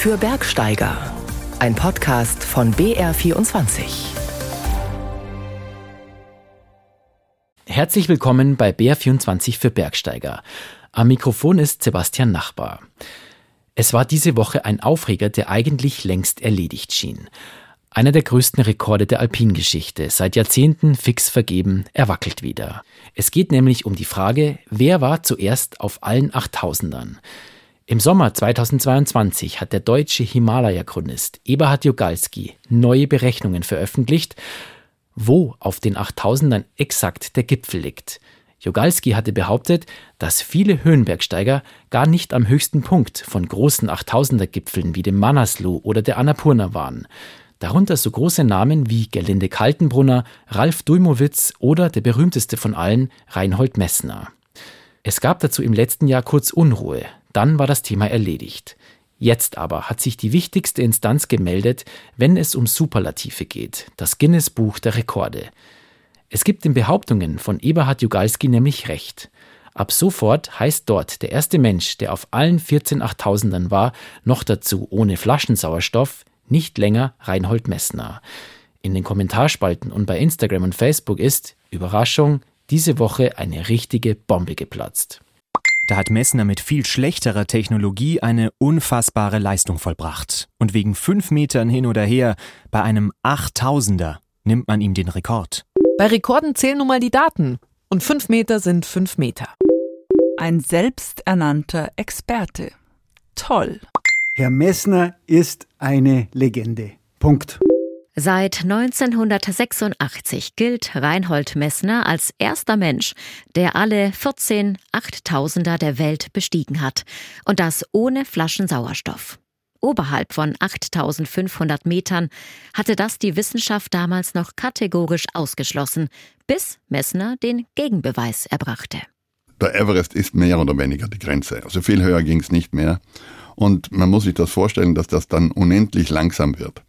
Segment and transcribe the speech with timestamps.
[0.00, 0.96] für Bergsteiger.
[1.58, 3.82] Ein Podcast von BR24.
[7.66, 10.42] Herzlich willkommen bei BR24 für Bergsteiger.
[10.90, 12.80] Am Mikrofon ist Sebastian Nachbar.
[13.74, 17.28] Es war diese Woche ein Aufreger, der eigentlich längst erledigt schien.
[17.90, 22.84] Einer der größten Rekorde der Alpingeschichte, seit Jahrzehnten fix vergeben, er wackelt wieder.
[23.14, 27.16] Es geht nämlich um die Frage, wer war zuerst auf allen 8000ern?
[27.90, 34.36] Im Sommer 2022 hat der deutsche Himalaya-Chronist Eberhard Jogalski neue Berechnungen veröffentlicht,
[35.16, 38.20] wo auf den 8000ern exakt der Gipfel liegt.
[38.60, 39.86] Jogalski hatte behauptet,
[40.18, 46.00] dass viele Höhenbergsteiger gar nicht am höchsten Punkt von großen 8000er-Gipfeln wie dem Manaslu oder
[46.00, 47.08] der Annapurna waren.
[47.58, 53.78] Darunter so große Namen wie Gerlinde Kaltenbrunner, Ralf Dulmowitz oder der berühmteste von allen, Reinhold
[53.78, 54.28] Messner.
[55.02, 57.04] Es gab dazu im letzten Jahr kurz Unruhe.
[57.32, 58.76] Dann war das Thema erledigt.
[59.18, 61.84] Jetzt aber hat sich die wichtigste Instanz gemeldet,
[62.16, 65.50] wenn es um Superlative geht, das Guinness Buch der Rekorde.
[66.30, 69.30] Es gibt den Behauptungen von Eberhard Jugalski nämlich recht.
[69.74, 73.92] Ab sofort heißt dort der erste Mensch, der auf allen 14 Achttausendern war,
[74.24, 78.22] noch dazu ohne Flaschensauerstoff, nicht länger Reinhold Messner.
[78.82, 82.40] In den Kommentarspalten und bei Instagram und Facebook ist, Überraschung,
[82.70, 85.20] diese Woche eine richtige Bombe geplatzt.
[85.90, 90.48] Da hat Messner mit viel schlechterer Technologie eine unfassbare Leistung vollbracht.
[90.60, 92.36] Und wegen fünf Metern hin oder her,
[92.70, 95.64] bei einem Achttausender, nimmt man ihm den Rekord.
[95.98, 97.58] Bei Rekorden zählen nun mal die Daten.
[97.88, 99.48] Und fünf Meter sind fünf Meter.
[100.36, 102.70] Ein selbsternannter Experte.
[103.34, 103.80] Toll.
[104.36, 106.92] Herr Messner ist eine Legende.
[107.18, 107.58] Punkt.
[108.16, 113.12] Seit 1986 gilt Reinhold Messner als erster Mensch,
[113.54, 117.04] der alle 14 Achttausender der Welt bestiegen hat.
[117.44, 119.38] Und das ohne Flaschen Sauerstoff.
[119.80, 122.30] Oberhalb von 8500 Metern
[122.74, 126.08] hatte das die Wissenschaft damals noch kategorisch ausgeschlossen,
[126.48, 128.98] bis Messner den Gegenbeweis erbrachte.
[129.60, 131.62] Der Everest ist mehr oder weniger die Grenze.
[131.62, 133.00] Also viel höher ging es nicht mehr.
[133.54, 136.82] Und man muss sich das vorstellen, dass das dann unendlich langsam wird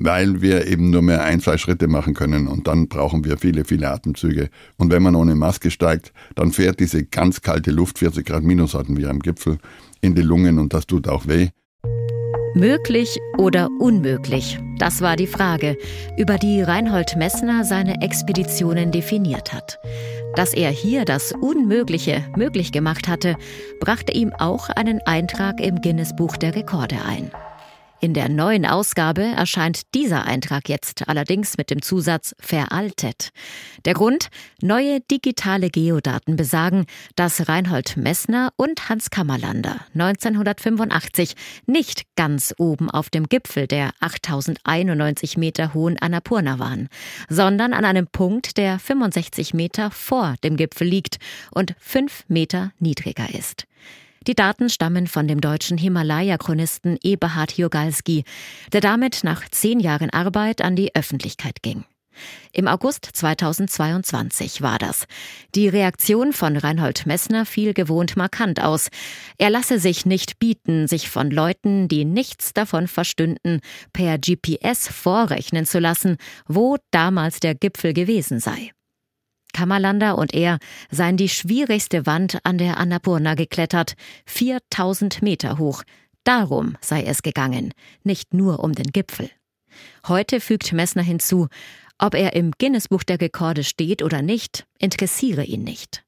[0.00, 3.64] weil wir eben nur mehr ein, zwei Schritte machen können und dann brauchen wir viele,
[3.64, 4.48] viele Atemzüge.
[4.76, 8.74] Und wenn man ohne Maske steigt, dann fährt diese ganz kalte Luft, 40 Grad Minus
[8.74, 9.58] hatten wir am Gipfel,
[10.00, 11.48] in die Lungen und das tut auch weh.
[12.54, 14.58] Möglich oder unmöglich?
[14.78, 15.76] Das war die Frage,
[16.16, 19.78] über die Reinhold Messner seine Expeditionen definiert hat.
[20.34, 23.36] Dass er hier das Unmögliche möglich gemacht hatte,
[23.80, 27.30] brachte ihm auch einen Eintrag im Guinness Buch der Rekorde ein.
[28.00, 33.30] In der neuen Ausgabe erscheint dieser Eintrag jetzt allerdings mit dem Zusatz veraltet.
[33.86, 34.28] Der Grund?
[34.62, 36.86] Neue digitale Geodaten besagen,
[37.16, 41.34] dass Reinhold Messner und Hans Kammerlander 1985
[41.66, 46.88] nicht ganz oben auf dem Gipfel der 8091 Meter hohen Annapurna waren,
[47.28, 51.18] sondern an einem Punkt, der 65 Meter vor dem Gipfel liegt
[51.50, 53.66] und 5 Meter niedriger ist.
[54.28, 58.24] Die Daten stammen von dem deutschen Himalaya-Chronisten Eberhard Jogalski,
[58.74, 61.84] der damit nach zehn Jahren Arbeit an die Öffentlichkeit ging.
[62.52, 65.06] Im August 2022 war das.
[65.54, 68.88] Die Reaktion von Reinhold Messner fiel gewohnt markant aus.
[69.38, 73.60] Er lasse sich nicht bieten, sich von Leuten, die nichts davon verstünden,
[73.94, 78.72] per GPS vorrechnen zu lassen, wo damals der Gipfel gewesen sei.
[79.52, 80.58] Kammerlander und er
[80.90, 83.94] seien die schwierigste Wand an der Annapurna geklettert,
[84.26, 85.82] 4000 Meter hoch.
[86.24, 87.72] Darum sei es gegangen,
[88.02, 89.30] nicht nur um den Gipfel.
[90.06, 91.48] Heute fügt Messner hinzu,
[91.98, 96.04] ob er im Guinness-Buch der Rekorde steht oder nicht, interessiere ihn nicht.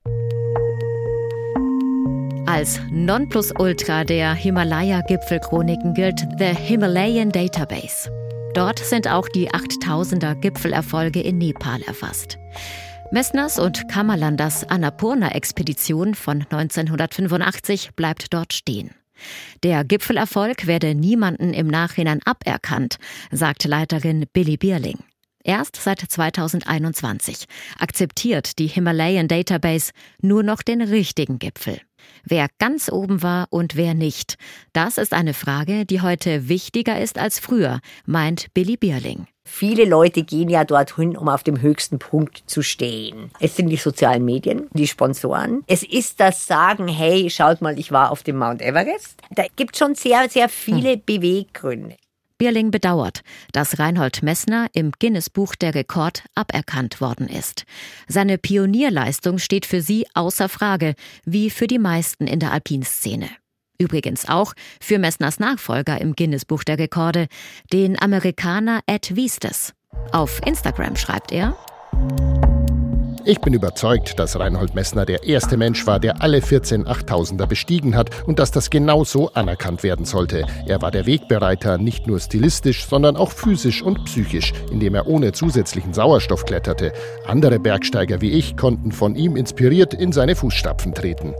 [2.46, 8.10] Als Nonplusultra der Himalaya-Gipfelchroniken gilt The Himalayan Database.
[8.54, 12.38] Dort sind auch die 8000er Gipfelerfolge in Nepal erfasst.
[13.12, 18.92] Messners und Kammerlanders Annapurna-Expedition von 1985 bleibt dort stehen.
[19.64, 22.98] Der Gipfelerfolg werde niemanden im Nachhinein aberkannt,
[23.32, 24.98] sagt Leiterin Billy Bierling.
[25.42, 27.46] Erst seit 2021
[27.80, 29.90] akzeptiert die Himalayan Database
[30.22, 31.80] nur noch den richtigen Gipfel.
[32.24, 34.36] Wer ganz oben war und wer nicht,
[34.72, 39.26] das ist eine Frage, die heute wichtiger ist als früher, meint Billy Bierling.
[39.44, 43.30] Viele Leute gehen ja dorthin, um auf dem höchsten Punkt zu stehen.
[43.40, 45.64] Es sind die sozialen Medien, die Sponsoren.
[45.66, 49.20] Es ist das Sagen, hey, schaut mal, ich war auf dem Mount Everest.
[49.30, 51.02] Da gibt schon sehr, sehr viele hm.
[51.04, 51.96] Beweggründe.
[52.40, 53.20] Bierling bedauert,
[53.52, 57.64] dass Reinhold Messner im Guinness-Buch der Rekord aberkannt worden ist.
[58.08, 60.94] Seine Pionierleistung steht für sie außer Frage,
[61.26, 63.28] wie für die meisten in der Alpinszene.
[63.78, 67.26] Übrigens auch für Messners Nachfolger im Guinness-Buch der Rekorde,
[67.74, 69.74] den Amerikaner Ed Wiestes.
[70.10, 71.58] Auf Instagram schreibt er,
[73.24, 77.96] ich bin überzeugt, dass Reinhold Messner der erste Mensch war, der alle 14 8000er bestiegen
[77.96, 80.44] hat und dass das genau so anerkannt werden sollte.
[80.66, 85.32] Er war der Wegbereiter, nicht nur stilistisch, sondern auch physisch und psychisch, indem er ohne
[85.32, 86.92] zusätzlichen Sauerstoff kletterte.
[87.26, 91.34] Andere Bergsteiger wie ich konnten von ihm inspiriert in seine Fußstapfen treten.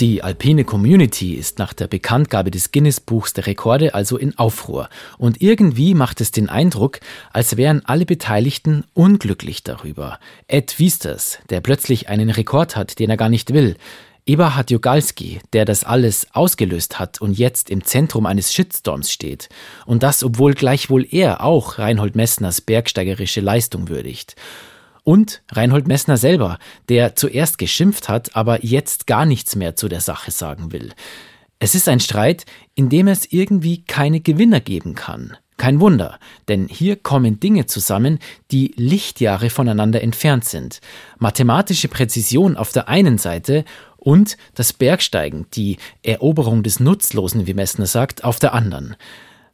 [0.00, 4.88] Die alpine Community ist nach der Bekanntgabe des Guinness-Buchs der Rekorde also in Aufruhr.
[5.18, 7.00] Und irgendwie macht es den Eindruck,
[7.32, 10.20] als wären alle Beteiligten unglücklich darüber.
[10.46, 13.74] Ed Wiesters, der plötzlich einen Rekord hat, den er gar nicht will.
[14.24, 19.48] Eberhard Jogalski, der das alles ausgelöst hat und jetzt im Zentrum eines Shitstorms steht.
[19.84, 24.36] Und das, obwohl gleichwohl er auch Reinhold Messners bergsteigerische Leistung würdigt.
[25.08, 26.58] Und Reinhold Messner selber,
[26.90, 30.92] der zuerst geschimpft hat, aber jetzt gar nichts mehr zu der Sache sagen will.
[31.58, 32.44] Es ist ein Streit,
[32.74, 35.38] in dem es irgendwie keine Gewinner geben kann.
[35.56, 36.18] Kein Wunder,
[36.48, 38.18] denn hier kommen Dinge zusammen,
[38.50, 40.82] die Lichtjahre voneinander entfernt sind.
[41.16, 43.64] Mathematische Präzision auf der einen Seite
[43.96, 48.94] und das Bergsteigen, die Eroberung des Nutzlosen, wie Messner sagt, auf der anderen.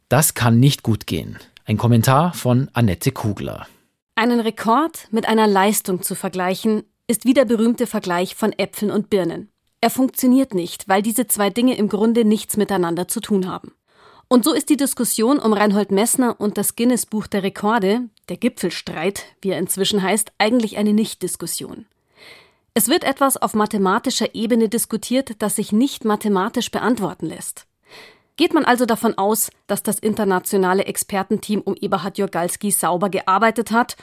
[0.09, 1.37] Das kann nicht gut gehen.
[1.63, 3.67] Ein Kommentar von Annette Kugler.
[4.17, 9.09] Einen Rekord mit einer Leistung zu vergleichen, ist wie der berühmte Vergleich von Äpfeln und
[9.09, 9.49] Birnen.
[9.81, 13.73] Er funktioniert nicht, weil diese zwei Dinge im Grunde nichts miteinander zu tun haben.
[14.29, 18.37] Und so ist die Diskussion um Reinhold Messner und das Guinness Buch der Rekorde, der
[18.37, 21.85] Gipfelstreit, wie er inzwischen heißt, eigentlich eine Nicht-Diskussion.
[22.73, 27.67] Es wird etwas auf mathematischer Ebene diskutiert, das sich nicht mathematisch beantworten lässt.
[28.37, 33.95] Geht man also davon aus, dass das internationale Expertenteam um Eberhard Jorgalski sauber gearbeitet hat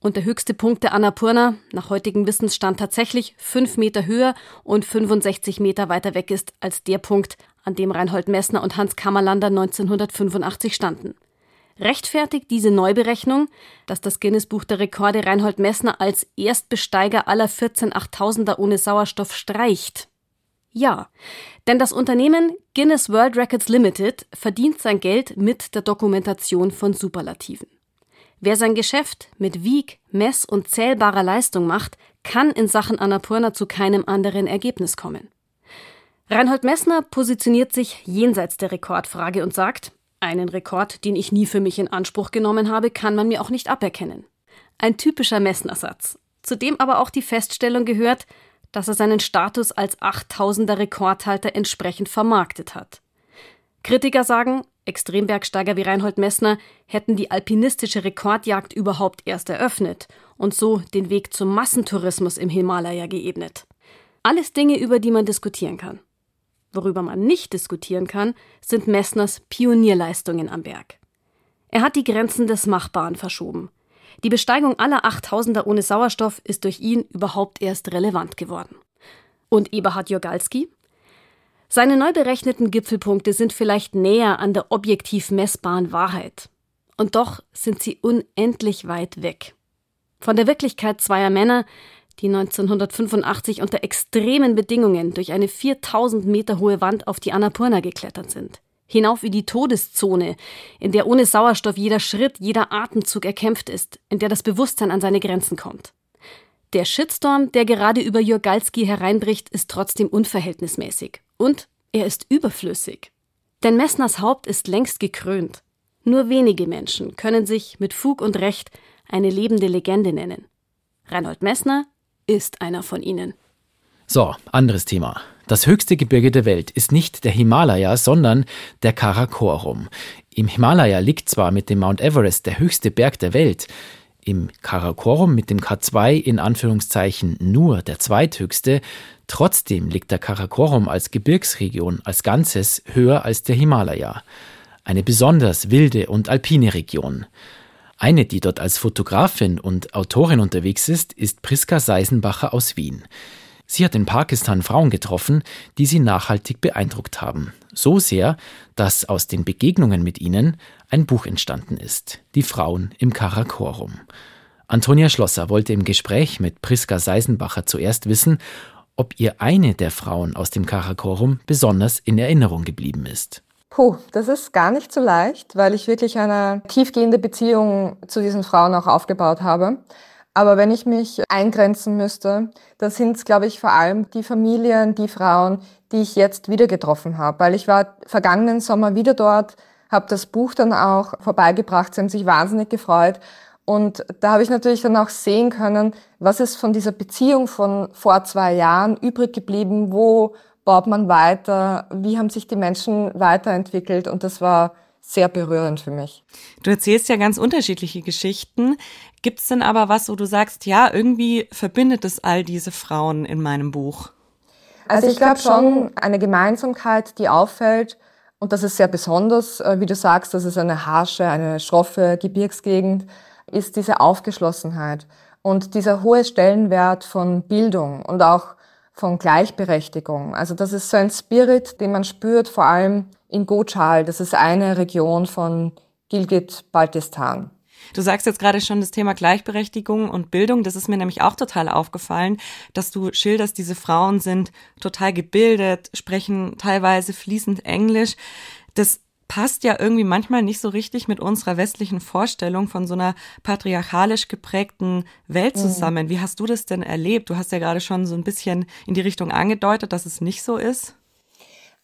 [0.00, 5.58] und der höchste Punkt der Annapurna nach heutigem Wissensstand tatsächlich fünf Meter höher und 65
[5.58, 10.74] Meter weiter weg ist als der Punkt, an dem Reinhold Messner und Hans Kammerlander 1985
[10.74, 11.14] standen.
[11.80, 13.48] Rechtfertigt diese Neuberechnung,
[13.86, 20.08] dass das Guinness-Buch der Rekorde Reinhold Messner als Erstbesteiger aller 14 Achttausender ohne Sauerstoff streicht?
[20.72, 21.08] Ja,
[21.66, 27.68] denn das Unternehmen Guinness World Records Limited verdient sein Geld mit der Dokumentation von Superlativen.
[28.40, 33.66] Wer sein Geschäft mit Wieg, Mess und zählbarer Leistung macht, kann in Sachen Annapurna zu
[33.66, 35.28] keinem anderen Ergebnis kommen.
[36.30, 41.60] Reinhold Messner positioniert sich jenseits der Rekordfrage und sagt, einen Rekord, den ich nie für
[41.60, 44.24] mich in Anspruch genommen habe, kann man mir auch nicht aberkennen.
[44.76, 48.26] Ein typischer Messner-Satz, zu dem aber auch die Feststellung gehört,
[48.72, 53.00] dass er seinen Status als 8000er Rekordhalter entsprechend vermarktet hat.
[53.82, 60.78] Kritiker sagen, Extrembergsteiger wie Reinhold Messner hätten die alpinistische Rekordjagd überhaupt erst eröffnet und so
[60.94, 63.66] den Weg zum Massentourismus im Himalaya geebnet.
[64.22, 66.00] Alles Dinge, über die man diskutieren kann.
[66.72, 70.98] Worüber man nicht diskutieren kann, sind Messners Pionierleistungen am Berg.
[71.68, 73.70] Er hat die Grenzen des Machbaren verschoben.
[74.24, 78.76] Die Besteigung aller 8000er ohne Sauerstoff ist durch ihn überhaupt erst relevant geworden.
[79.48, 80.68] Und Eberhard Jorgalski?
[81.68, 86.48] Seine neu berechneten Gipfelpunkte sind vielleicht näher an der objektiv messbaren Wahrheit.
[86.96, 89.54] Und doch sind sie unendlich weit weg.
[90.18, 91.64] Von der Wirklichkeit zweier Männer,
[92.18, 98.32] die 1985 unter extremen Bedingungen durch eine 4000 Meter hohe Wand auf die Annapurna geklettert
[98.32, 100.34] sind hinauf in die Todeszone,
[100.80, 105.00] in der ohne Sauerstoff jeder Schritt, jeder Atemzug erkämpft ist, in der das Bewusstsein an
[105.00, 105.92] seine Grenzen kommt.
[106.72, 111.20] Der Shitstorm, der gerade über Jurgalski hereinbricht, ist trotzdem unverhältnismäßig.
[111.36, 113.12] Und er ist überflüssig.
[113.62, 115.62] Denn Messners Haupt ist längst gekrönt.
[116.04, 118.70] Nur wenige Menschen können sich mit Fug und Recht
[119.08, 120.46] eine lebende Legende nennen.
[121.06, 121.86] Reinhold Messner
[122.26, 123.34] ist einer von ihnen.
[124.10, 125.20] So, anderes Thema.
[125.48, 128.46] Das höchste Gebirge der Welt ist nicht der Himalaya, sondern
[128.82, 129.90] der Karakorum.
[130.34, 133.68] Im Himalaya liegt zwar mit dem Mount Everest der höchste Berg der Welt,
[134.24, 138.80] im Karakorum mit dem K2 in Anführungszeichen nur der zweithöchste,
[139.26, 144.22] trotzdem liegt der Karakorum als Gebirgsregion als Ganzes höher als der Himalaya.
[144.84, 147.26] Eine besonders wilde und alpine Region.
[147.98, 153.04] Eine, die dort als Fotografin und Autorin unterwegs ist, ist Priska Seisenbacher aus Wien.
[153.70, 155.42] Sie hat in Pakistan Frauen getroffen,
[155.76, 157.52] die sie nachhaltig beeindruckt haben.
[157.74, 158.38] So sehr,
[158.76, 160.56] dass aus den Begegnungen mit ihnen
[160.88, 162.20] ein Buch entstanden ist.
[162.34, 164.00] Die Frauen im Karakorum.
[164.68, 168.38] Antonia Schlosser wollte im Gespräch mit Priska Seisenbacher zuerst wissen,
[168.96, 173.42] ob ihr eine der Frauen aus dem Karakorum besonders in Erinnerung geblieben ist.
[173.68, 178.42] Puh, das ist gar nicht so leicht, weil ich wirklich eine tiefgehende Beziehung zu diesen
[178.42, 179.78] Frauen auch aufgebaut habe.
[180.34, 184.94] Aber wenn ich mich eingrenzen müsste, dann sind es, glaube ich, vor allem die Familien,
[184.94, 185.58] die Frauen,
[185.90, 187.40] die ich jetzt wieder getroffen habe.
[187.40, 189.56] Weil ich war vergangenen Sommer wieder dort,
[189.90, 191.94] habe das Buch dann auch vorbeigebracht.
[191.94, 193.20] Sie haben sich wahnsinnig gefreut.
[193.64, 197.88] Und da habe ich natürlich dann auch sehen können, was ist von dieser Beziehung von
[197.92, 204.08] vor zwei Jahren übrig geblieben, wo baut man weiter, wie haben sich die Menschen weiterentwickelt
[204.08, 204.72] und das war
[205.08, 206.22] sehr berührend für mich.
[206.62, 208.76] Du erzählst ja ganz unterschiedliche Geschichten.
[209.22, 213.24] Gibt es denn aber was, wo du sagst, ja, irgendwie verbindet es all diese Frauen
[213.24, 214.10] in meinem Buch?
[214.86, 217.96] Also ich glaube schon eine Gemeinsamkeit, die auffällt,
[218.38, 222.18] und das ist sehr besonders, äh, wie du sagst, das ist eine harsche, eine schroffe
[222.20, 223.06] Gebirgsgegend,
[223.50, 225.06] ist diese Aufgeschlossenheit
[225.40, 228.56] und dieser hohe Stellenwert von Bildung und auch
[228.98, 230.34] von Gleichberechtigung.
[230.34, 234.04] Also das ist so ein Spirit, den man spürt, vor allem in Gochal.
[234.04, 235.72] Das ist eine Region von
[236.08, 237.50] Gilgit-Baltistan.
[237.94, 240.64] Du sagst jetzt gerade schon das Thema Gleichberechtigung und Bildung.
[240.64, 242.38] Das ist mir nämlich auch total aufgefallen,
[242.74, 244.50] dass du schilderst, diese Frauen sind
[244.80, 248.16] total gebildet, sprechen teilweise fließend Englisch.
[248.74, 253.14] Das passt ja irgendwie manchmal nicht so richtig mit unserer westlichen Vorstellung von so einer
[253.42, 255.60] patriarchalisch geprägten Welt mhm.
[255.60, 256.06] zusammen.
[256.06, 256.10] Mhm.
[256.10, 257.30] Wie hast du das denn erlebt?
[257.30, 260.42] Du hast ja gerade schon so ein bisschen in die Richtung angedeutet, dass es nicht
[260.42, 260.94] so ist.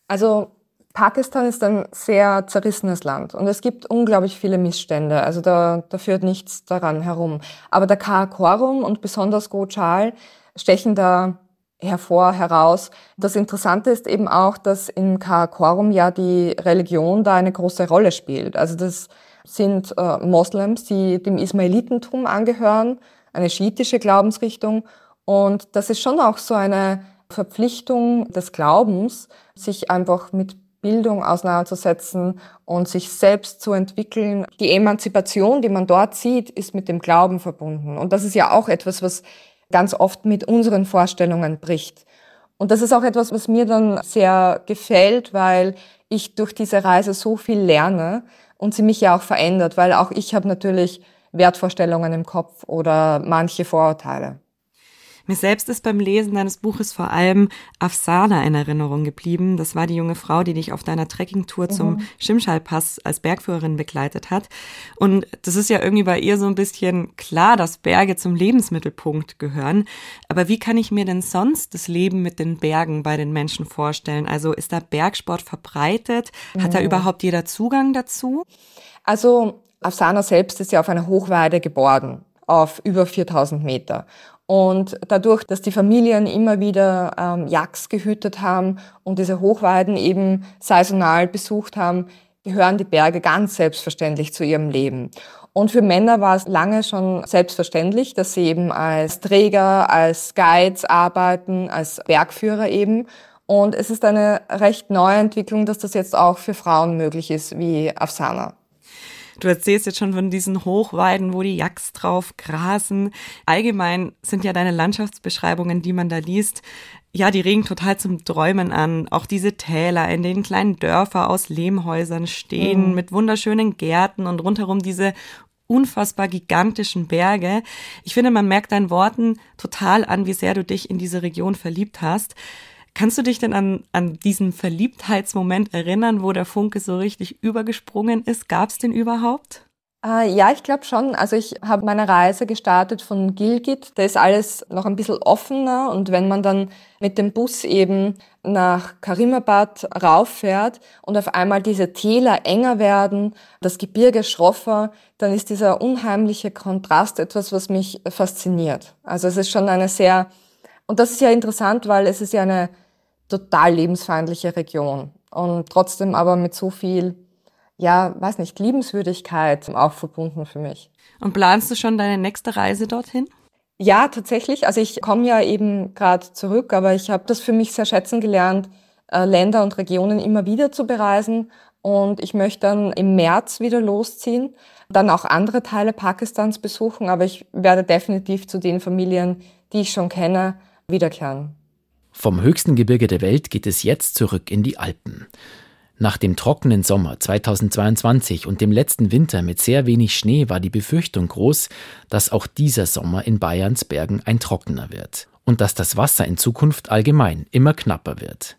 [0.09, 0.51] Also
[0.95, 5.23] Pakistan ist ein sehr zerrissenes Land und es gibt unglaublich viele Missstände.
[5.23, 7.41] Also da, da führt nichts daran herum.
[7.71, 10.15] Aber der Karakorum und besonders Gochal
[10.57, 11.39] stechen da
[11.85, 12.91] hervor, heraus.
[13.17, 18.13] Das Interessante ist eben auch, dass im Karakorum ja die Religion da eine große Rolle
[18.13, 18.57] spielt.
[18.57, 19.09] Also das
[19.45, 22.99] sind äh, Moslems, die dem Ismailitentum angehören,
[23.33, 24.85] eine schiitische Glaubensrichtung.
[25.25, 32.39] Und das ist schon auch so eine Verpflichtung des Glaubens, sich einfach mit Bildung auseinanderzusetzen
[32.67, 34.47] und sich selbst zu entwickeln.
[34.61, 37.97] Die Emanzipation, die man dort sieht, ist mit dem Glauben verbunden.
[37.97, 39.23] Und das ist ja auch etwas, was
[39.71, 42.05] ganz oft mit unseren Vorstellungen bricht.
[42.57, 45.75] Und das ist auch etwas, was mir dann sehr gefällt, weil
[46.09, 48.25] ich durch diese Reise so viel lerne
[48.57, 51.03] und sie mich ja auch verändert, weil auch ich habe natürlich
[51.33, 54.39] Wertvorstellungen im Kopf oder manche Vorurteile.
[55.27, 59.57] Mir selbst ist beim Lesen deines Buches vor allem Afsana in Erinnerung geblieben.
[59.57, 61.71] Das war die junge Frau, die dich auf deiner Trekkingtour mhm.
[61.71, 64.49] zum Schimschal-Pass als Bergführerin begleitet hat.
[64.97, 69.39] Und das ist ja irgendwie bei ihr so ein bisschen klar, dass Berge zum Lebensmittelpunkt
[69.39, 69.87] gehören.
[70.29, 73.65] Aber wie kann ich mir denn sonst das Leben mit den Bergen bei den Menschen
[73.65, 74.27] vorstellen?
[74.27, 76.33] Also ist da Bergsport verbreitet?
[76.59, 76.75] Hat mhm.
[76.75, 78.45] da überhaupt jeder Zugang dazu?
[79.05, 84.07] Also Afsana selbst ist ja auf einer Hochweide geboren auf über 4000 Meter.
[84.47, 90.45] Und dadurch, dass die Familien immer wieder ähm, Jagds gehütet haben und diese Hochweiden eben
[90.61, 92.07] saisonal besucht haben,
[92.43, 95.11] gehören die Berge ganz selbstverständlich zu ihrem Leben.
[95.55, 100.85] Und für Männer war es lange schon selbstverständlich, dass sie eben als Träger, als Guides
[100.85, 103.07] arbeiten, als Bergführer eben.
[103.47, 107.59] Und es ist eine recht neue Entwicklung, dass das jetzt auch für Frauen möglich ist,
[107.59, 108.55] wie Afsana.
[109.41, 113.11] Du erzählst jetzt schon von diesen Hochweiden, wo die Jacks drauf grasen.
[113.47, 116.63] Allgemein sind ja deine Landschaftsbeschreibungen, die man da liest,
[117.17, 119.07] ja, die regen total zum Träumen an.
[119.09, 122.95] Auch diese Täler, in denen kleinen Dörfer aus Lehmhäusern stehen, mhm.
[122.95, 125.15] mit wunderschönen Gärten und rundherum diese
[125.69, 127.63] unfassbar gigantischen Berge.
[128.03, 131.55] Ich finde, man merkt deinen Worten total an, wie sehr du dich in diese Region
[131.55, 132.35] verliebt hast.
[132.95, 138.23] Kannst du dich denn an, an diesen Verliebtheitsmoment erinnern, wo der Funke so richtig übergesprungen
[138.23, 138.49] ist?
[138.49, 139.67] Gab es den überhaupt?
[140.05, 141.15] Äh, ja, ich glaube schon.
[141.15, 143.93] Also ich habe meine Reise gestartet von Gilgit.
[143.97, 146.71] Da ist alles noch ein bisschen offener und wenn man dann
[147.01, 153.79] mit dem Bus eben nach Karimabad rauffährt und auf einmal diese Täler enger werden, das
[153.79, 158.95] Gebirge schroffer, dann ist dieser unheimliche Kontrast etwas, was mich fasziniert.
[159.03, 160.29] Also es ist schon eine sehr,
[160.87, 162.69] und das ist ja interessant, weil es ist ja eine
[163.39, 167.17] total lebensfeindliche Region und trotzdem aber mit so viel,
[167.77, 170.91] ja, weiß nicht, Liebenswürdigkeit auch verbunden für mich.
[171.21, 173.29] Und planst du schon deine nächste Reise dorthin?
[173.79, 174.67] Ja, tatsächlich.
[174.67, 178.21] Also ich komme ja eben gerade zurück, aber ich habe das für mich sehr schätzen
[178.21, 178.69] gelernt,
[179.11, 181.51] äh, Länder und Regionen immer wieder zu bereisen.
[181.83, 184.55] Und ich möchte dann im März wieder losziehen,
[184.89, 189.93] dann auch andere Teile Pakistans besuchen, aber ich werde definitiv zu den Familien, die ich
[189.93, 190.55] schon kenne,
[190.89, 191.55] wiederkehren.
[192.17, 195.27] Vom höchsten Gebirge der Welt geht es jetzt zurück in die Alpen.
[195.99, 200.71] Nach dem trockenen Sommer 2022 und dem letzten Winter mit sehr wenig Schnee war die
[200.71, 201.69] Befürchtung groß,
[202.09, 206.39] dass auch dieser Sommer in Bayerns Bergen ein trockener wird und dass das Wasser in
[206.39, 208.57] Zukunft allgemein immer knapper wird.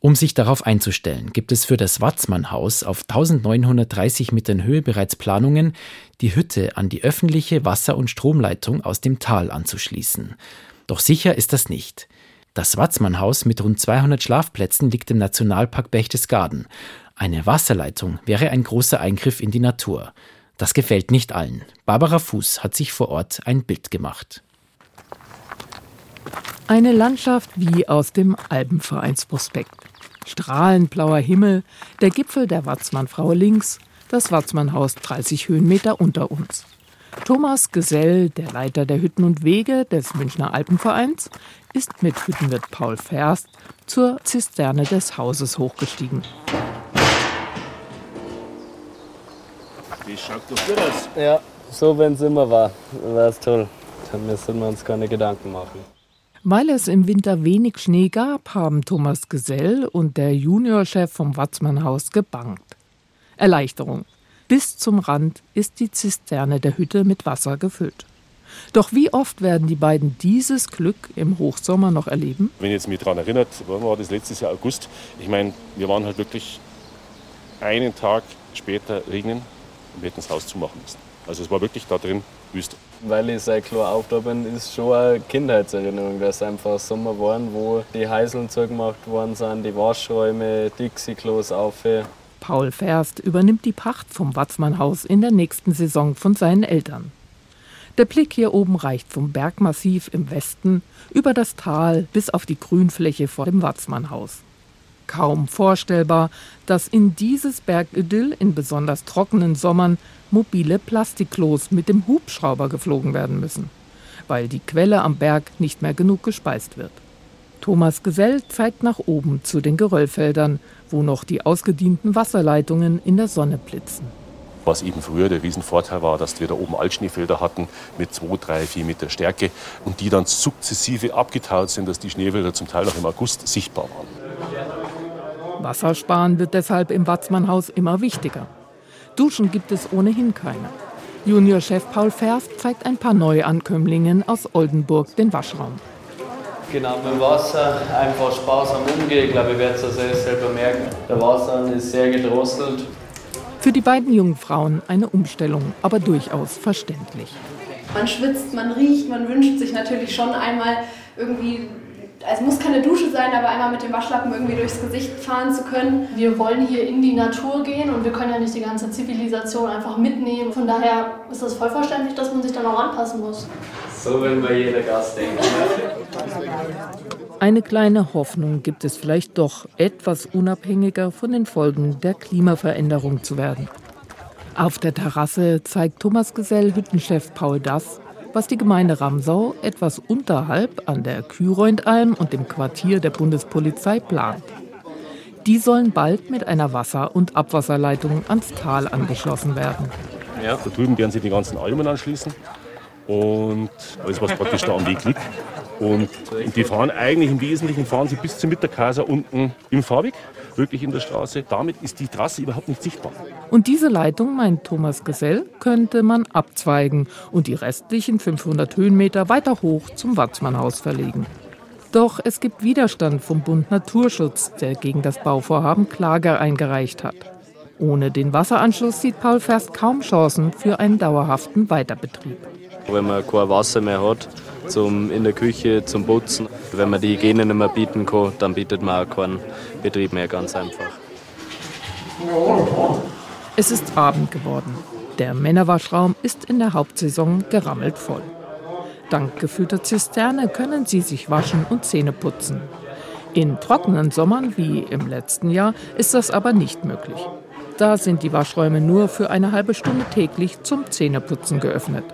[0.00, 5.72] Um sich darauf einzustellen, gibt es für das Watzmannhaus auf 1930 Metern Höhe bereits Planungen,
[6.20, 10.34] die Hütte an die öffentliche Wasser- und Stromleitung aus dem Tal anzuschließen.
[10.88, 12.08] Doch sicher ist das nicht.
[12.54, 16.66] Das Watzmannhaus mit rund 200 Schlafplätzen liegt im Nationalpark Berchtesgaden.
[17.14, 20.12] Eine Wasserleitung wäre ein großer Eingriff in die Natur.
[20.56, 21.62] Das gefällt nicht allen.
[21.86, 24.42] Barbara Fuß hat sich vor Ort ein Bild gemacht.
[26.66, 29.74] Eine Landschaft wie aus dem Alpenvereinsprospekt.
[30.26, 31.62] Strahlend blauer Himmel,
[32.00, 33.78] der Gipfel der Watzmannfrau links,
[34.08, 36.66] das Watzmannhaus 30 Höhenmeter unter uns.
[37.24, 41.30] Thomas Gesell, der Leiter der Hütten und Wege des Münchner Alpenvereins,
[41.74, 43.48] ist mit Hüttenwirt Paul Ferst
[43.86, 46.22] zur Zisterne des Hauses hochgestiegen.
[50.06, 51.08] Wie schaut das gut aus?
[51.16, 52.70] Ja, so wenn es immer war,
[53.02, 53.68] war es toll.
[54.10, 55.80] Dann müssen wir uns keine Gedanken machen.
[56.44, 62.10] Weil es im Winter wenig Schnee gab, haben Thomas Gesell und der Juniorchef vom Watzmannhaus
[62.10, 62.62] gebangt.
[63.36, 64.06] Erleichterung.
[64.48, 68.06] Bis zum Rand ist die Zisterne der Hütte mit Wasser gefüllt.
[68.72, 72.50] Doch wie oft werden die beiden dieses Glück im Hochsommer noch erleben?
[72.58, 74.88] Wenn ihr jetzt mich daran erinnert, war das letztes Jahr August.
[75.20, 76.60] Ich meine, wir waren halt wirklich
[77.60, 78.22] einen Tag
[78.54, 79.42] später regnen
[79.94, 80.96] und wir hätten das Haus zumachen müssen.
[81.26, 82.22] Also es war wirklich da drin
[82.54, 82.76] Wüste.
[83.02, 87.18] Weil ich seit klar auf da bin, ist schon eine Kindheitserinnerung, dass es einfach Sommer
[87.18, 91.84] waren, wo die Heiseln zugemacht worden sind, die Waschräume, Dixie-Klos auf.
[92.40, 97.12] Paul Ferst übernimmt die Pacht vom Watzmannhaus in der nächsten Saison von seinen Eltern.
[97.98, 102.58] Der Blick hier oben reicht vom Bergmassiv im Westen über das Tal bis auf die
[102.58, 104.38] Grünfläche vor dem Watzmannhaus.
[105.08, 106.30] Kaum vorstellbar,
[106.66, 109.98] dass in dieses Bergidyll in besonders trockenen Sommern
[110.30, 113.70] mobile Plastikklos mit dem Hubschrauber geflogen werden müssen,
[114.28, 116.92] weil die Quelle am Berg nicht mehr genug gespeist wird.
[117.60, 123.28] Thomas Gesell zeigt nach oben zu den Geröllfeldern, wo noch die ausgedienten Wasserleitungen in der
[123.28, 124.06] Sonne blitzen.
[124.64, 128.66] Was eben früher der Riesenvorteil war, dass wir da oben Altschneefelder hatten mit 2, 3,
[128.66, 129.50] 4 Meter Stärke
[129.84, 133.84] und die dann sukzessive abgetaut sind, dass die Schneefelder zum Teil auch im August sichtbar
[133.84, 135.62] waren.
[135.62, 138.46] Wassersparen wird deshalb im Watzmannhaus immer wichtiger.
[139.16, 140.68] Duschen gibt es ohnehin keine.
[141.24, 145.72] Juniorchef Paul Ferst zeigt ein paar Neuankömmlingen aus Oldenburg den Waschraum.
[146.70, 149.26] Genau, mit dem Wasser einfach sparsam umgehen.
[149.26, 150.88] Ich glaube, ihr werdet es selbst selber merken.
[151.08, 152.84] Der Wasser ist sehr gedrosselt.
[153.60, 157.32] Für die beiden jungen Frauen eine Umstellung, aber durchaus verständlich.
[157.94, 160.76] Man schwitzt, man riecht, man wünscht sich natürlich schon einmal
[161.16, 161.68] irgendwie
[162.26, 165.62] es muss keine Dusche sein, aber einmal mit dem Waschlappen irgendwie durchs Gesicht fahren zu
[165.62, 166.08] können.
[166.16, 169.70] Wir wollen hier in die Natur gehen und wir können ja nicht die ganze Zivilisation
[169.70, 170.52] einfach mitnehmen.
[170.52, 173.46] Von daher ist das voll verständlich, dass man sich dann auch anpassen muss.
[174.08, 175.36] So will bei jeder Gast denken.
[177.40, 183.36] Eine kleine Hoffnung gibt es vielleicht doch, etwas unabhängiger von den Folgen der Klimaveränderung zu
[183.36, 183.68] werden.
[184.56, 188.00] Auf der Terrasse zeigt Thomas Gesell Hüttenchef Paul Das,
[188.32, 194.42] was die Gemeinde Ramsau etwas unterhalb an der Kühreundalm und dem Quartier der Bundespolizei plant.
[195.46, 199.90] Die sollen bald mit einer Wasser- und Abwasserleitung ans Tal angeschlossen werden.
[200.42, 200.56] Ja.
[200.56, 202.32] Da drüben werden sie die ganzen Almen anschließen
[203.08, 203.70] und
[204.04, 205.20] alles, was praktisch da am Weg liegt.
[205.80, 206.08] Und
[206.56, 210.14] die fahren eigentlich im Wesentlichen fahren sie bis zum Mitterkaiser unten im Fahrweg,
[210.56, 211.44] wirklich in der Straße.
[211.48, 213.12] Damit ist die Trasse überhaupt nicht sichtbar.
[213.50, 219.58] Und diese Leitung, meint Thomas Gesell, könnte man abzweigen und die restlichen 500 Höhenmeter weiter
[219.62, 221.26] hoch zum Watzmannhaus verlegen.
[221.92, 227.14] Doch es gibt Widerstand vom Bund Naturschutz, der gegen das Bauvorhaben Klage eingereicht hat.
[227.78, 232.36] Ohne den Wasseranschluss sieht Paul Ferst kaum Chancen für einen dauerhaften Weiterbetrieb.
[232.90, 234.28] Wenn man kein Wasser mehr hat,
[234.66, 238.54] zum, in der Küche zum Putzen, wenn man die Hygiene nicht mehr bieten kann, dann
[238.54, 239.40] bietet man auch keinen
[239.82, 240.90] Betrieb mehr, ganz einfach.
[243.56, 244.74] Es ist Abend geworden.
[245.18, 248.22] Der Männerwaschraum ist in der Hauptsaison gerammelt voll.
[249.10, 252.60] Dank gefüllter Zisterne können sie sich waschen und Zähne putzen.
[253.34, 257.20] In trockenen Sommern wie im letzten Jahr ist das aber nicht möglich.
[257.78, 262.04] Da sind die Waschräume nur für eine halbe Stunde täglich zum Zähneputzen geöffnet.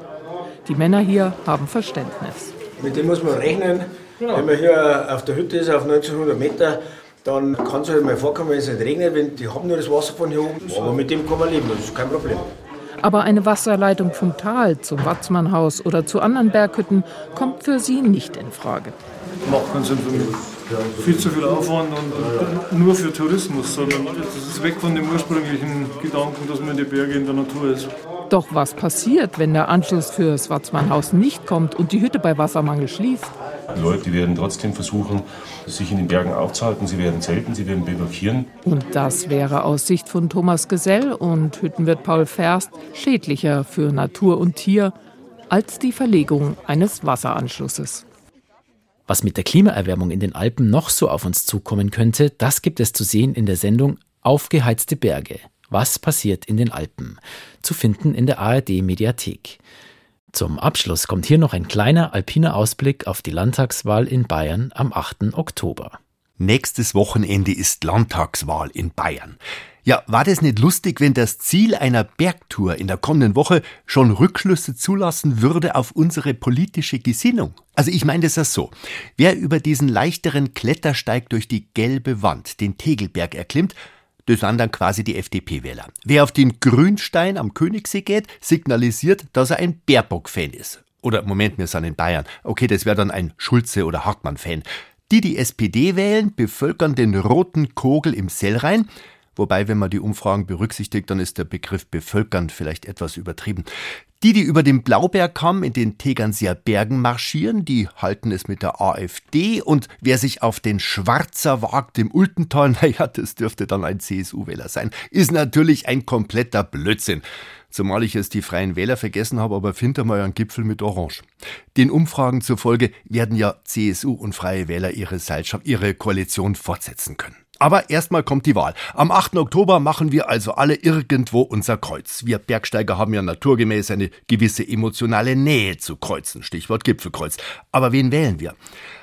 [0.68, 2.54] Die Männer hier haben Verständnis.
[2.80, 3.82] Mit dem muss man rechnen.
[4.18, 6.78] Wenn man hier auf der Hütte ist, auf 1900 Meter,
[7.24, 9.14] dann kann es halt mal vorkommen, wenn es nicht regnet.
[9.14, 10.60] Wenn, die haben nur das Wasser von hier oben.
[10.78, 12.38] Aber mit dem kann man leben, das ist kein Problem.
[13.02, 18.36] Aber eine Wasserleitung vom Tal zum Watzmannhaus oder zu anderen Berghütten kommt für sie nicht
[18.36, 18.92] in Frage.
[19.50, 20.53] Macht keinen Sinn für mich.
[21.04, 25.86] Viel zu viel Aufwand und nur für Tourismus, sondern das ist weg von dem ursprünglichen
[26.02, 27.88] Gedanken, dass man in die Berge in der Natur ist.
[28.30, 32.88] Doch was passiert, wenn der Anschluss fürs Watzmannhaus nicht kommt und die Hütte bei Wassermangel
[32.88, 33.26] schließt?
[33.76, 35.22] Die Leute werden trotzdem versuchen,
[35.66, 36.86] sich in den Bergen aufzuhalten.
[36.86, 38.46] Sie werden zelten, sie werden blockieren.
[38.64, 44.38] Und das wäre aus Sicht von Thomas Gesell und Hüttenwirt Paul Ferst schädlicher für Natur
[44.38, 44.92] und Tier
[45.48, 48.06] als die Verlegung eines Wasseranschlusses.
[49.06, 52.80] Was mit der Klimaerwärmung in den Alpen noch so auf uns zukommen könnte, das gibt
[52.80, 55.40] es zu sehen in der Sendung Aufgeheizte Berge.
[55.68, 57.18] Was passiert in den Alpen?
[57.60, 59.58] Zu finden in der ARD Mediathek.
[60.32, 64.92] Zum Abschluss kommt hier noch ein kleiner alpiner Ausblick auf die Landtagswahl in Bayern am
[64.92, 65.34] 8.
[65.34, 65.98] Oktober.
[66.38, 69.38] Nächstes Wochenende ist Landtagswahl in Bayern.
[69.86, 74.12] Ja, war das nicht lustig, wenn das Ziel einer Bergtour in der kommenden Woche schon
[74.12, 77.52] Rückschlüsse zulassen würde auf unsere politische Gesinnung?
[77.74, 78.70] Also ich meine das ja so.
[79.18, 83.74] Wer über diesen leichteren Klettersteig durch die gelbe Wand den Tegelberg erklimmt,
[84.24, 85.88] das sind dann quasi die FDP-Wähler.
[86.02, 90.82] Wer auf den Grünstein am Königssee geht, signalisiert, dass er ein Baerbock-Fan ist.
[91.02, 92.24] Oder Moment, wir sind in Bayern.
[92.42, 94.62] Okay, das wäre dann ein Schulze- oder Hartmann-Fan.
[95.12, 98.88] Die, die SPD wählen, bevölkern den roten Kogel im Sellrhein.
[99.36, 103.64] Wobei, wenn man die Umfragen berücksichtigt, dann ist der Begriff bevölkern vielleicht etwas übertrieben.
[104.24, 108.80] Die, die über den Blaubergkamm in den Tegernseer Bergen marschieren, die halten es mit der
[108.80, 114.00] AfD und wer sich auf den Schwarzer wagt im Ultental, naja, das dürfte dann ein
[114.00, 117.20] CSU-Wähler sein, ist natürlich ein kompletter Blödsinn.
[117.68, 121.22] Zumal ich es die Freien Wähler vergessen habe, aber finde mal einen Gipfel mit Orange.
[121.76, 127.43] Den Umfragen zufolge werden ja CSU und Freie Wähler ihre Seilschaft, ihre Koalition fortsetzen können.
[127.58, 128.74] Aber erstmal kommt die Wahl.
[128.94, 129.36] Am 8.
[129.36, 132.24] Oktober machen wir also alle irgendwo unser Kreuz.
[132.24, 136.42] Wir Bergsteiger haben ja naturgemäß eine gewisse emotionale Nähe zu Kreuzen.
[136.42, 137.36] Stichwort Gipfelkreuz.
[137.72, 138.54] Aber wen wählen wir?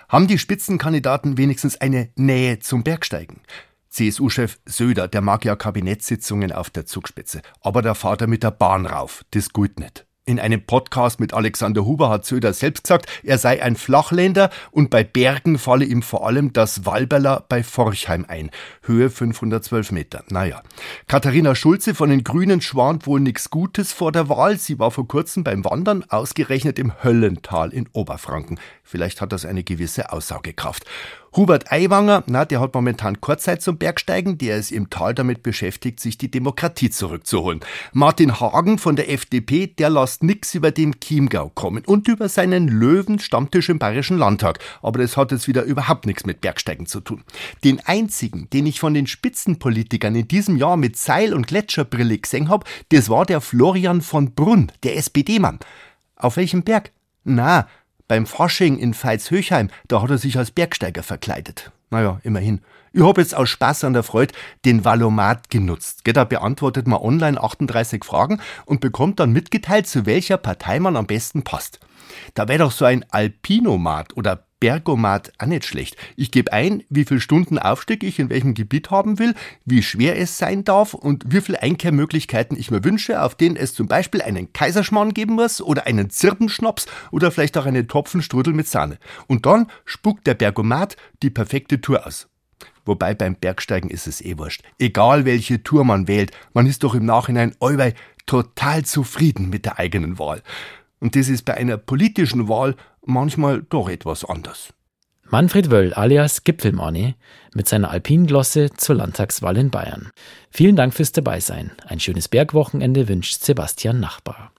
[0.10, 3.42] Haben die Spitzenkandidaten wenigstens eine Nähe zum Bergsteigen?
[3.90, 7.42] CSU-Chef Söder, der mag ja Kabinettssitzungen auf der Zugspitze.
[7.62, 9.24] Aber der fahrt er mit der Bahn rauf.
[9.32, 10.06] Das gut nicht.
[10.24, 14.92] In einem Podcast mit Alexander Huber hat Söder selbst gesagt, er sei ein Flachländer und
[14.92, 18.52] bei Bergen falle ihm vor allem das Walberler bei Forchheim ein.
[18.84, 20.24] Höhe 512 Meter.
[20.30, 20.62] Naja.
[21.08, 24.60] Katharina Schulze von den Grünen schwant wohl nichts Gutes vor der Wahl.
[24.60, 28.60] Sie war vor kurzem beim Wandern ausgerechnet im Höllental in Oberfranken.
[28.84, 30.86] Vielleicht hat das eine gewisse Aussagekraft.
[31.34, 36.02] Hubert Aiwanger, na, der hat momentan Kurzzeit zum Bergsteigen, der ist im Tal damit beschäftigt,
[36.02, 37.62] sich die Demokratie zurückzuholen.
[37.94, 42.68] Martin Hagen von der FDP, der lässt nix über den Chiemgau kommen und über seinen
[42.68, 44.60] Löwen-Stammtisch im Bayerischen Landtag.
[44.82, 47.24] Aber das hat jetzt wieder überhaupt nichts mit Bergsteigen zu tun.
[47.64, 52.50] Den einzigen, den ich von den Spitzenpolitikern in diesem Jahr mit Seil- und Gletscherbrille gesehen
[52.50, 55.60] hab, das war der Florian von Brunn, der SPD-Mann.
[56.18, 56.92] Auf welchem Berg?
[57.24, 57.68] Na,
[58.12, 61.72] beim Fasching in Veitshöchheim, da hat er sich als Bergsteiger verkleidet.
[61.92, 62.60] Naja, immerhin.
[62.92, 64.34] Ich hab jetzt aus Spaß an der Freude
[64.66, 66.02] den Valomat genutzt.
[66.04, 71.08] Da beantwortet man online 38 Fragen und bekommt dann mitgeteilt, zu welcher Partei man am
[71.08, 71.80] besten passt.
[72.34, 75.98] Da wäre doch so ein Alpinomat oder Bergomat auch nicht schlecht.
[76.16, 79.34] Ich gebe ein, wie viele Stunden Aufstieg ich in welchem Gebiet haben will,
[79.66, 83.74] wie schwer es sein darf und wie viele Einkehrmöglichkeiten ich mir wünsche, auf denen es
[83.74, 88.68] zum Beispiel einen Kaiserschmarrn geben muss oder einen Zirbenschnaps oder vielleicht auch einen Topfenstrudel mit
[88.68, 89.00] Sahne.
[89.28, 92.30] Und dann spuckt der Bergomat die perfekte Tour aus.
[92.86, 94.62] Wobei beim Bergsteigen ist es eh wurscht.
[94.78, 97.96] Egal welche Tour man wählt, man ist doch im Nachhinein allweil
[98.28, 100.44] total zufrieden mit der eigenen Wahl.
[101.00, 104.74] Und das ist bei einer politischen Wahl manchmal doch etwas anders.
[105.32, 107.16] Manfred Wöll alias Gipfelmani
[107.54, 110.12] mit seiner Alpinglosse zur Landtagswahl in Bayern.
[110.50, 111.72] Vielen Dank fürs Dabeisein.
[111.88, 114.52] Ein schönes Bergwochenende wünscht Sebastian Nachbar.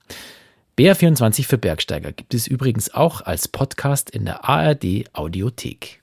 [0.79, 6.01] BR24 für Bergsteiger gibt es übrigens auch als Podcast in der ARD Audiothek.